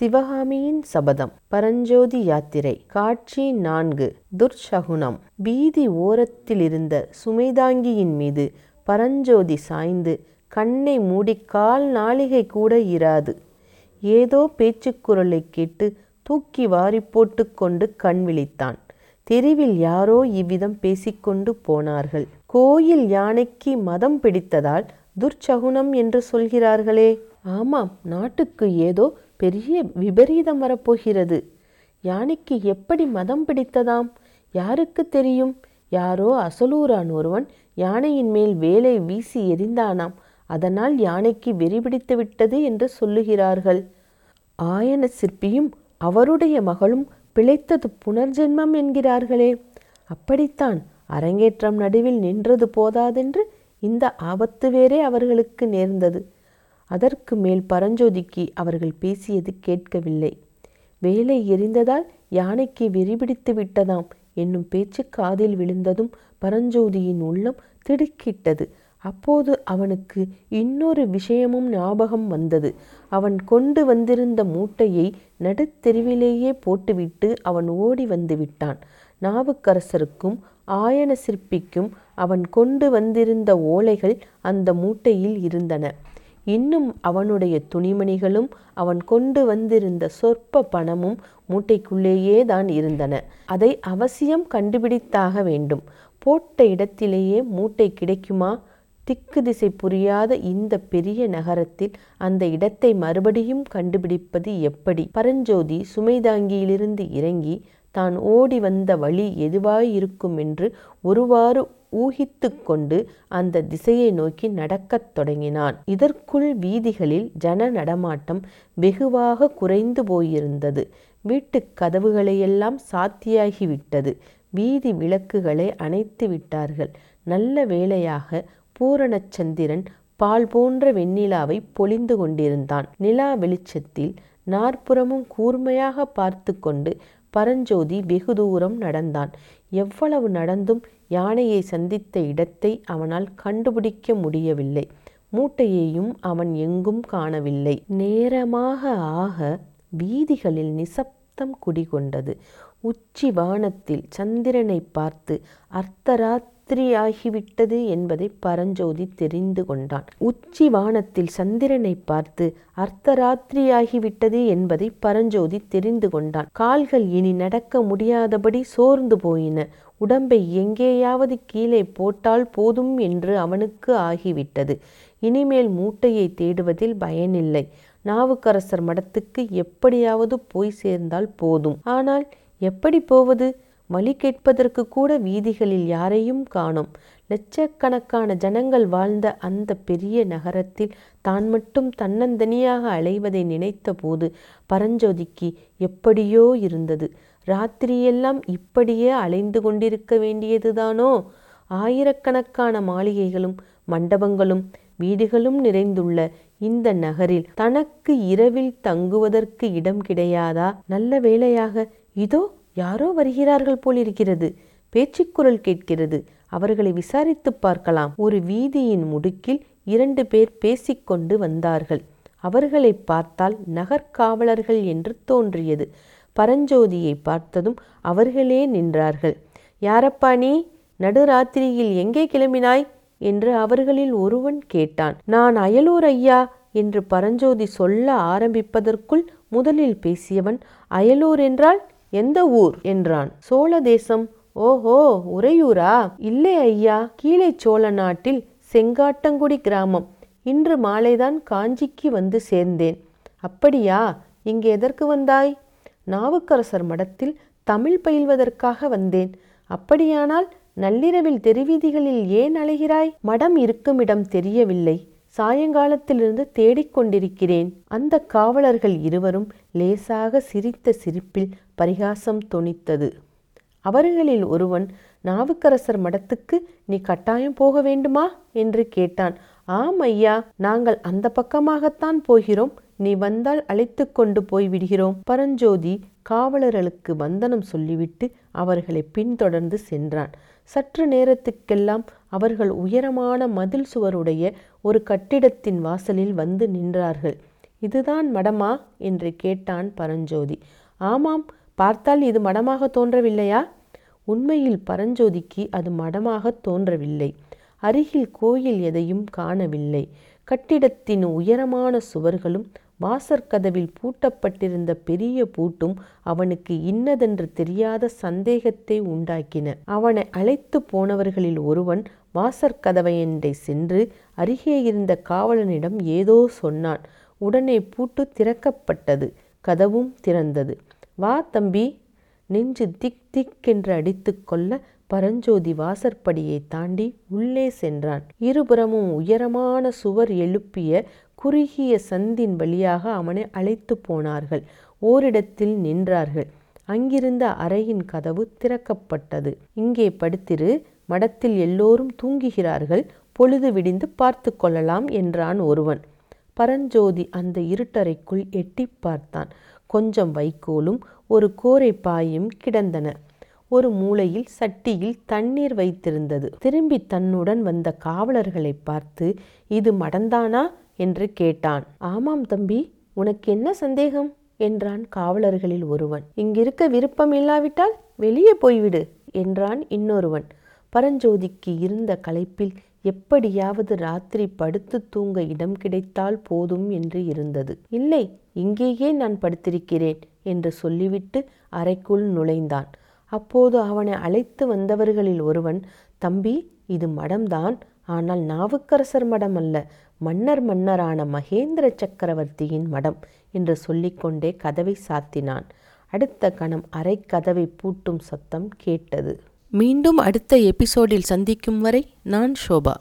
சிவகாமியின் 0.00 0.82
சபதம். 0.82 1.32
பரஞ்சோதி 1.48 2.24
யாத்திரை. 2.24 2.84
காட்சி 2.86 3.52
நான்கு. 3.52 4.06
துர்ஷகுனம் 4.38 5.16
பீதி 5.42 5.88
ஓரத்திலிருந்த 5.88 6.94
சுமைதாங்கியின் 7.24 8.14
மீது 8.16 8.52
பரஞ்சோதி 8.84 9.56
சாய்ந்து 9.56 10.14
கண்ணை 10.48 10.98
மூடி 10.98 11.34
கால் 11.36 11.86
நாளிகை 11.96 12.46
கூட 12.46 12.78
இராது. 12.78 13.34
ஏதோ 14.02 14.50
பேச்சுக்குரலை 14.58 15.44
கேட்டு 15.50 15.96
தூக்கி 16.22 16.66
வாரி 16.66 17.00
போட்டு 17.00 17.54
கொண்டு 17.54 17.96
கண் 17.96 18.24
விழித்தான். 18.26 18.78
தெருவில் 19.22 19.76
யாரோ 19.78 20.26
இவ்விதம் 20.40 20.78
பேசிக்கொண்டு 20.80 21.54
போனார்கள். 21.54 22.26
கோயில் 22.46 23.08
யானைக்கு 23.08 23.76
மதம் 23.76 24.20
பிடித்ததால் 24.22 24.86
துர்ச்சகுனம் 25.20 25.90
என்று 25.92 26.22
சொல்கிறார்களே. 26.22 27.10
ஆமாம் 27.42 27.90
நாட்டுக்கு 28.04 28.76
ஏதோ 28.76 29.14
பெரிய 29.38 29.84
விபரீதம் 29.94 30.58
வரப்போகிறது. 30.58 31.38
யானைக்கு 32.04 32.56
எப்படி 32.62 33.04
மதம் 33.16 33.44
பிடித்ததாம்? 33.46 34.08
யாருக்கு 34.54 35.08
தெரியும்? 35.08 35.54
யாரோ 35.88 36.28
அசலூரான் 36.38 37.10
ஒருவன் 37.10 37.46
யானையின் 37.74 38.30
மேல் 38.30 38.54
வேலை 38.54 38.94
வீசி 39.00 39.40
எறிந்தானாம். 39.52 40.14
அதனால் 40.50 40.94
யானைக்கு 40.98 41.50
வெறி 41.56 41.80
பிடித்து 41.80 42.16
விட்டது 42.16 42.62
என்று 42.62 42.86
சொல்லுகிறார்கள். 43.00 43.80
ஆயன 44.62 45.08
சிற்பியும் 45.20 45.70
அவருடைய 45.98 46.56
மகளும் 46.62 47.06
பிழைத்தது 47.32 47.88
புனர்ஜென்மம் 48.04 48.74
என்கிறார்களே. 48.74 49.50
அப்படித்தான் 50.04 50.78
அரங்கேற்றம் 51.06 51.76
நடுவில் 51.76 52.18
நின்றது 52.18 52.66
போதாதென்று 52.76 53.42
இந்த 53.80 54.04
ஆபத்து 54.30 54.70
வேறே 54.70 55.00
அவர்களுக்கு 55.00 55.66
நேர்ந்தது. 55.68 56.20
அதற்கு 56.88 57.36
மேல் 57.36 57.62
பரஞ்சோதிக்கு 57.72 58.44
அவர்கள் 58.54 58.94
பேசியது 58.98 59.52
கேட்கவில்லை. 59.60 60.32
வேலை 61.02 61.38
எரிந்ததால் 61.52 62.06
யானைக்கு 62.28 62.88
வெறிபிடித்து 62.88 63.50
விட்டதாம் 63.50 64.08
என்னும் 64.34 64.66
பேச்சு 64.68 65.02
காதில் 65.08 65.56
விழுந்ததும் 65.56 66.10
பரஞ்சோதியின் 66.44 67.20
உள்ளம் 67.20 67.58
திடுக்கிட்டது. 67.86 68.64
அப்போது 69.04 69.64
அவனுக்கு 69.64 70.20
இன்னொரு 70.48 71.08
விஷயமும் 71.08 71.68
ஞாபகம் 71.68 72.26
வந்தது. 72.26 72.74
அவன் 73.08 73.36
கொண்டு 73.44 73.84
வந்திருந்த 73.84 74.44
மூட்டையை 74.44 75.06
நடுத்தெருவிலேயே 75.40 76.50
போட்டுவிட்டு 76.60 77.34
அவன் 77.42 77.68
ஓடி 77.68 78.06
வந்து 78.06 78.36
விட்டான். 78.36 78.78
நாவுக்கரசருக்கும் 79.22 80.36
ஆயன 80.66 81.12
சிற்பிக்கும் 81.12 81.90
அவன் 82.14 82.44
கொண்டு 82.50 82.90
வந்திருந்த 82.90 83.50
ஓலைகள் 83.74 84.16
அந்த 84.40 84.74
மூட்டையில் 84.74 85.38
இருந்தன. 85.42 85.94
இன்னும் 86.48 86.88
அவனுடைய 87.00 87.56
துணிமணிகளும் 87.74 88.48
அவன் 88.74 89.00
கொண்டு 89.04 89.40
வந்திருந்த 89.44 90.04
சொற்ப 90.18 90.62
பணமும் 90.74 91.18
மூட்டைக்குள்ளேயே 91.48 92.38
தான் 92.44 92.68
இருந்தன. 92.68 93.14
அதை 93.46 93.70
அவசியம் 93.92 94.46
கண்டுபிடித்தாக 94.54 95.42
வேண்டும். 95.42 95.82
போட்ட 96.18 96.64
இடத்திலேயே 96.66 97.38
மூட்டை 97.56 97.88
கிடைக்குமா? 97.92 98.50
திக்கு 99.06 99.40
திசை 99.42 99.68
புரியாத 99.82 100.30
இந்த 100.50 100.74
பெரிய 100.92 101.20
நகரத்தில் 101.28 101.94
அந்த 102.18 102.42
இடத்தை 102.46 102.90
மறுபடியும் 102.94 103.64
கண்டுபிடிப்பது 103.74 104.52
எப்படி? 104.60 105.04
பரஞ்சோதி 105.12 105.78
சுமைதாங்கியிலிருந்து 105.94 107.04
இறங்கி 107.10 107.56
தான் 107.94 108.16
ஓடி 108.32 108.58
வந்த 108.60 108.90
வழி 108.96 109.26
எதுவாயிருக்கும்? 109.46 110.36
என்று 110.38 110.66
ஒருவாறு 111.04 111.62
ஊகித்து 111.92 112.62
கொண்டு 112.64 113.08
அந்த 113.28 113.62
திசையை 113.62 114.12
நோக்கி 114.12 114.48
நடக்கத் 114.48 115.14
தொடங்கினான். 115.14 115.82
இதற்குள் 115.84 116.54
வீதிகளில் 116.54 117.30
ஜன 117.34 117.70
நடமாட்டம் 117.70 118.40
வெகுவாக 118.74 119.48
குறைந்து 119.48 120.04
போயிருந்தது. 120.04 120.88
வீட்டுக் 121.20 121.68
கதவுகளையெல்லாம் 121.80 122.76
சாத்தியாகிவிட்டது. 122.92 124.16
வீதி 124.50 124.92
விளக்குகளை 124.92 125.76
அணைத்து 125.76 126.28
விட்டார்கள். 126.28 126.90
நல்ல 127.22 127.64
வேளையாக 127.64 128.44
பூரணச்சந்திரன் 128.80 129.84
பால் 130.16 130.46
போன்ற 130.46 130.92
வெண்ணிலாவை 130.92 131.62
பொழிந்து 131.72 132.16
கொண்டிருந்தான். 132.16 132.86
நிலா 132.96 133.34
வெளிச்சத்தில் 133.34 134.14
நாற்புறமும் 134.42 135.26
கூர்மையாக 135.28 136.06
பார்த்து 136.06 136.58
கொண்டு 136.58 136.96
பரஞ்சோதி 137.30 138.02
வெகு 138.06 138.34
தூரம் 138.34 138.76
நடந்தான். 138.76 139.30
எவ்வளவு 139.70 140.30
நடந்தும் 140.30 140.82
யானையை 141.08 141.60
சந்தித்த 141.60 142.20
இடத்தை 142.20 142.82
அவனால் 142.84 143.28
கண்டுபிடிக்க 143.34 144.14
முடியவில்லை. 144.14 144.88
மூட்டையையும் 145.32 146.12
அவன் 146.20 146.54
எங்கும் 146.54 147.00
காணவில்லை. 147.00 147.82
நேரமாக 147.86 148.94
ஆக 148.94 149.58
வீதிகளில் 149.88 150.72
நிசப்தம் 150.72 151.58
குடிகொண்டது. 151.66 152.36
உச்சி 152.80 153.30
வானத்தில் 153.30 154.04
சந்திரனை 154.08 154.80
பார்த்து 154.80 155.40
அர்த்தராத் 155.72 156.52
ஆகிவிட்டது 156.76 157.86
என்பதை 157.86 158.30
பரஞ்சோதி 158.40 159.08
தெரிந்து 159.14 159.64
கொண்டான். 159.64 160.04
உச்சி 160.18 160.68
வானத்தில் 160.68 161.26
சந்திரனை 161.26 161.94
பார்த்து 161.94 162.56
அர்த்தராத்திரியாகிவிட்டது 162.76 164.46
என்பதை 164.46 164.92
பரஞ்சோதி 165.00 165.60
தெரிந்து 165.68 166.08
கொண்டான். 166.08 166.46
கால்கள் 166.52 167.06
இனி 167.08 167.32
நடக்க 167.32 167.82
முடியாதபடி 167.82 168.62
சோர்ந்து 168.62 169.16
போயின. 169.16 169.68
உடம்பை 169.96 170.54
எங்கேயாவது 170.54 171.38
கீழே 171.46 171.84
போட்டால் 171.84 172.50
போதும் 172.50 172.98
என்று 172.98 173.38
அவனுக்கு 173.38 173.96
ஆகிவிட்டது. 173.96 174.78
இனிமேல் 175.18 175.68
மூட்டையை 175.68 176.34
தேடுவதில் 176.36 176.94
பயனில்லை. 176.98 177.68
நாவுக்கரசர் 178.02 178.84
மடத்துக்கு 178.84 179.50
எப்படியாவது 179.50 180.40
போய் 180.40 180.70
சேர்ந்தால் 180.70 181.28
போதும். 181.36 181.78
ஆனால் 181.82 182.28
எப்படி 182.58 183.00
போவது? 183.00 183.60
வழி 183.90 184.16
கேட்பதற்கு 184.16 184.88
கூட 184.88 185.18
வீதிகளில் 185.18 185.86
யாரையும் 185.86 186.42
காணோம். 186.42 186.90
லட்சக்கணக்கான 187.26 188.34
ஜனங்கள் 188.34 188.86
வாழ்ந்த 188.86 189.36
அந்த 189.38 189.74
பெரிய 189.74 190.24
நகரத்தில் 190.24 190.94
தான் 191.20 191.48
மட்டும் 191.48 191.88
தன்னந்தனியாக 192.02 192.82
அலைவதை 192.98 193.42
நினைத்தபோது 193.44 194.32
பரஞ்சோதிக்கு 194.72 195.48
எப்படியோ 195.78 196.56
இருந்தது. 196.60 197.08
ராத்திரியெல்லாம் 197.46 198.40
இப்படியே 198.46 199.10
அலைந்து 199.10 199.60
கொண்டிருக்க 199.60 200.16
வேண்டியதுதானோ? 200.16 201.24
ஆயிரக்கணக்கான 201.70 202.80
மாளிகைகளும் 202.80 203.56
மண்டபங்களும் 203.84 204.62
வீடுகளும் 204.96 205.64
நிறைந்துள்ள 205.64 206.30
இந்த 206.58 206.92
நகரில் 206.92 207.48
தனக்கு 207.54 208.12
இரவில் 208.26 208.72
தங்குவதற்கு 208.80 209.72
இடம் 209.72 210.00
கிடையாதா? 210.08 210.68
நல்ல 210.86 211.20
வேளையாக. 211.20 211.84
இதோ 212.14 212.40
யாரோ 212.82 213.08
வருகிறார்கள் 213.10 213.82
போலிருக்கிறது. 213.84 214.48
பேச்சுக்குரல் 214.92 215.60
கேட்கிறது. 215.60 216.18
அவர்களை 216.46 216.92
விசாரித்து 216.92 217.50
பார்க்கலாம். 217.64 218.12
ஒரு 218.16 218.36
வீதியின் 218.50 219.04
முடுக்கில் 219.12 219.60
இரண்டு 219.84 220.22
பேர் 220.26 220.52
பேசிக்கொண்டு 220.58 221.34
வந்தார்கள். 221.38 222.02
அவர்களை 222.44 222.92
பார்த்தால் 223.10 223.56
நகர்காவலர்கள் 223.74 224.80
என்று 224.84 225.12
தோன்றியது. 225.24 225.86
பரஞ்சோதியை 226.36 227.14
பார்த்ததும் 227.22 227.78
அவர்களே 228.10 228.60
நின்றார்கள். 228.68 229.36
யாரப்பா 229.82 230.30
நீ? 230.36 230.52
நடுராத்திரியில் 231.00 231.92
எங்கே 231.96 232.24
கிளம்பினாய்? 232.26 232.84
என்று 233.20 233.50
அவர்களில் 233.56 234.12
ஒருவன் 234.24 234.58
கேட்டான். 234.66 235.16
நான் 235.34 235.56
அயலூர் 235.56 236.06
ஐயா 236.12 236.40
என்று 236.72 237.00
பரஞ்சோதி 237.12 237.66
சொல்ல 237.78 238.06
ஆரம்பிப்பதற்குள் 238.34 239.24
முதலில் 239.48 239.96
பேசியவன் 240.04 240.58
அயலூர் 240.90 241.42
என்றால் 241.48 241.80
எந்த 242.10 242.48
ஊர்? 242.48 242.76
என்றான். 242.82 243.32
சோழ 243.38 243.80
தேசம்? 243.80 244.28
ஓஹோ 244.52 245.22
உறையூரா? 245.40 246.12
இல்லை 246.18 246.54
ஐயா 246.54 247.10
கீழே 247.16 247.54
சோழ 247.56 247.90
நாட்டில் 247.90 248.48
செங்காட்டங்குடி 248.72 249.60
கிராமம். 249.60 250.08
இன்று 250.42 250.78
மாலைதான் 250.78 251.42
காஞ்சிக்கு 251.50 252.08
வந்து 252.08 252.40
சேர்ந்தேன். 252.50 252.96
அப்படியா? 253.40 254.18
இங்கே 254.42 254.70
எதற்கு 254.70 255.06
வந்தாய்? 255.06 255.58
நாவுக்கரசர் 256.04 256.82
மடத்தில் 256.82 257.38
தமிழ் 257.62 258.00
பயில்வதற்காக 258.08 258.88
வந்தேன். 258.88 259.34
அப்படியானால் 259.66 260.52
நள்ளிரவில் 260.72 261.40
தெருவீதிகளில் 261.40 262.26
ஏன் 262.26 262.56
அலைகிறாய்? 262.56 263.10
மடம் 263.20 263.56
இருக்குமிடம் 263.56 264.28
தெரியவில்லை. 264.28 265.07
சாயங்காலத்திலிருந்து 265.36 266.48
தேடிக்கொண்டிருக்கிறேன். 266.58 267.72
அந்த 267.86 268.18
காவலர்கள் 268.18 268.98
இருவரும் 268.98 269.52
லேசாக 269.72 270.40
சிரித்த 270.40 270.92
சிரிப்பில் 270.92 271.48
பரிகாசம் 271.74 272.38
தொனித்தது. 272.54 273.12
அவர்களில் 273.80 274.44
ஒருவன் 274.44 274.88
நாவுக்கரசர் 275.20 276.00
மடத்துக்கு 276.00 276.58
நீ 276.84 277.00
கட்டாயம் 277.00 277.54
போக 277.54 277.82
வேண்டுமா? 277.82 278.38
என்று 278.52 278.88
கேட்டான். 278.88 279.36
ஆம் 279.64 279.98
ஐயா 279.98 280.44
நாங்கள் 280.56 281.00
அந்த 281.00 281.32
பக்கமாகத்தான் 281.34 282.22
போகிறோம். 282.24 282.72
நீ 282.96 283.14
வந்தால் 283.14 283.66
அழைத்து 283.66 284.12
கொண்டு 284.12 284.44
போய் 284.44 284.68
விடுகிறோம். 284.68 285.16
பரஞ்சோதி 285.24 286.00
காவலர்களுக்கு 286.30 287.16
வந்தனம் 287.16 287.60
சொல்லிவிட்டு 287.60 288.30
அவர்களை 288.50 289.02
பின்தொடர்ந்து 289.02 289.78
சென்றான். 289.78 290.30
சற்று 290.72 291.04
நேரத்துக்கெல்லாம் 291.08 292.04
அவர்கள் 292.28 292.72
உயரமான 292.84 293.40
மதில் 293.48 293.86
சுவருடைய 293.94 294.42
ஒரு 294.80 294.98
கட்டிடத்தின் 295.02 295.80
வாசலில் 295.80 296.34
வந்து 296.34 296.64
நின்றார்கள். 296.74 297.36
இதுதான் 297.82 298.26
மடமா 298.34 298.70
என்று 298.98 299.30
கேட்டான் 299.36 299.88
பரஞ்சோதி. 299.94 300.56
ஆமாம். 301.00 301.44
பார்த்தால் 301.74 302.22
இது 302.22 302.38
மடமாக 302.40 302.88
தோன்றவில்லையா 302.98 303.60
உண்மையில் 304.24 304.80
பரஞ்சோதிக்கு 304.90 305.62
அது 305.70 305.90
மடமாக 305.90 306.52
தோன்றவில்லை. 306.62 307.30
அருகில் 307.78 308.30
கோயில் 308.40 308.80
எதையும் 308.80 309.24
காணவில்லை. 309.30 310.04
கட்டிடத்தின் 310.48 311.24
உயரமான 311.38 311.98
சுவர்களும் 312.12 312.66
வாசற்கதவில் 313.00 313.90
பூட்டப்பட்டிருந்த 313.98 314.92
பெரிய 315.04 315.46
பூட்டும் 315.56 315.94
அவனுக்கு 316.22 316.74
இன்னதென்று 316.82 317.52
தெரியாத 317.52 318.08
சந்தேகத்தை 318.08 319.00
உண்டாக்கின. 319.00 319.74
அவனை 319.84 320.24
அழைத்து 320.30 320.80
போனவர்களில் 320.92 321.60
ஒருவன் 321.60 322.02
வாசற்கதவையண்டை 322.34 323.50
சென்று 323.50 324.00
அருகே 324.34 324.82
இருந்த 324.82 325.22
காவலனிடம் 325.28 325.98
ஏதோ 326.02 326.48
சொன்னான். 326.60 327.00
உடனே 327.40 327.80
பூட்டு 327.80 328.28
திறக்கப்பட்டது. 328.38 329.28
கதவும் 329.64 330.10
திறந்தது. 330.26 330.74
வா 331.14 331.34
தம்பி 331.50 331.86
நெஞ்சு 332.46 332.86
திக் 332.98 333.24
திக் 333.30 333.56
என்று 333.62 333.92
அடித்து 333.92 334.32
கொள்ள 334.44 334.80
பரஞ்சோதி 335.06 335.72
வாசற்படியை 335.72 336.58
தாண்டி 336.68 337.06
உள்ளே 337.28 337.68
சென்றான். 337.70 338.24
இருபுறமும் 338.38 339.12
உயரமான 339.12 339.90
சுவர் 339.90 340.30
எழுப்பிய 340.30 340.92
குறுகிய 341.40 341.92
சந்தின் 342.10 342.54
வழியாக 342.56 343.04
அவனை 343.12 343.44
அழைத்து 343.50 343.94
போனார்கள். 344.08 344.62
ஓரிடத்தில் 345.02 345.74
நின்றார்கள். 345.84 346.48
அங்கிருந்த 346.88 347.44
அறையின் 347.64 348.04
கதவு 348.04 348.42
திறக்கப்பட்டது. 348.62 349.50
இங்கே 349.74 350.08
படுத்திரு 350.20 350.70
மடத்தில் 351.04 351.56
எல்லோரும் 351.66 352.12
தூங்குகிறார்கள். 352.22 353.04
பொழுது 353.32 353.68
விடிந்து 353.72 354.06
பார்த்து 354.20 354.50
கொள்ளலாம் 354.56 355.06
என்றான் 355.20 355.60
ஒருவன். 355.60 356.00
பரஞ்சோதி 356.54 357.24
அந்த 357.30 357.56
இருட்டறைக்குள் 357.74 358.42
எட்டி 358.60 358.84
பார்த்தான். 359.00 359.50
கொஞ்சம் 359.86 360.32
வைக்கோலும் 360.34 361.00
ஒரு 361.26 361.46
கோரை 361.62 361.92
பாயும் 362.00 362.48
கிடந்தன. 362.58 363.06
ஒரு 363.68 363.88
மூலையில் 363.90 364.48
சட்டியில் 364.58 365.16
தண்ணீர் 365.26 365.74
வைத்திருந்தது. 365.74 366.46
திரும்பி 366.58 366.98
தன்னுடன் 367.06 367.62
வந்த 367.62 367.88
காவலர்களை 368.06 368.74
பார்த்து 368.88 369.26
இது 369.78 369.90
மடந்தானா? 369.92 370.62
என்று 370.98 371.26
கேட்டான். 371.32 371.84
ஆமாம் 372.12 372.42
தம்பி 372.42 372.80
உனக்கு 373.12 373.52
என்ன 373.52 373.68
சந்தேகம்? 373.74 374.30
என்றான் 374.56 375.02
காவலர்களில் 375.16 375.86
ஒருவன். 375.86 376.24
இங்கிருக்க 376.36 376.88
விருப்பம் 376.88 377.32
இல்லாவிட்டால் 377.32 377.94
வெளியே 378.16 378.54
போய்விடு 378.62 379.02
என்றான் 379.32 379.80
இன்னொருவன். 379.88 380.46
பரஞ்சோதிக்கு 380.92 381.72
இருந்த 381.78 382.12
களைப்பில் 382.28 382.74
எப்படியாவது 383.02 383.92
ராத்திரி 383.96 384.46
படுத்து 384.46 384.96
தூங்க 385.08 385.42
இடம் 385.42 385.72
கிடைத்தால் 385.72 386.38
போதும் 386.42 386.86
என்று 386.90 387.20
இருந்தது. 387.24 387.74
இல்லை 387.88 388.22
இங்கேயே 388.52 389.12
நான் 389.12 389.36
படுத்திருக்கிறேன் 389.38 390.20
என்று 390.42 390.70
சொல்லிவிட்டு 390.72 391.40
அறைக்குள் 391.70 392.24
நுழைந்தான். 392.28 392.88
அப்போது 393.32 393.76
அவனை 393.80 394.14
அழைத்து 394.26 394.66
வந்தவர்களில் 394.66 395.42
ஒருவன் 395.42 395.80
தம்பி 396.22 396.54
இது 396.86 397.06
மடம்தான். 397.08 397.76
ஆனால் 398.08 398.42
நாவுக்கரசர் 398.52 399.26
மடம் 399.26 399.56
அல்ல 399.56 399.76
மன்னர் 400.18 400.62
மன்னரான 400.68 401.24
மகேந்திர 401.34 401.86
சக்கரவர்த்தியின் 401.96 402.86
மடம் 402.86 403.18
என்று 403.56 403.74
சொல்லிக்கொண்டே 403.76 404.50
கதவை 404.64 404.94
சாத்தினான். 405.08 405.66
அடுத்த 406.12 406.50
கணம் 406.50 406.84
அரை 406.90 407.16
கதவை 407.32 407.64
பூட்டும் 407.80 408.20
சத்தம் 408.20 408.68
கேட்டது. 408.76 409.34
மீண்டும் 409.72 410.20
அடுத்த 410.26 410.56
எபிசோடில் 410.70 411.28
சந்திக்கும் 411.32 411.80
வரை 411.80 412.02
நான் 412.34 412.54
ஷோபா. 412.62 412.94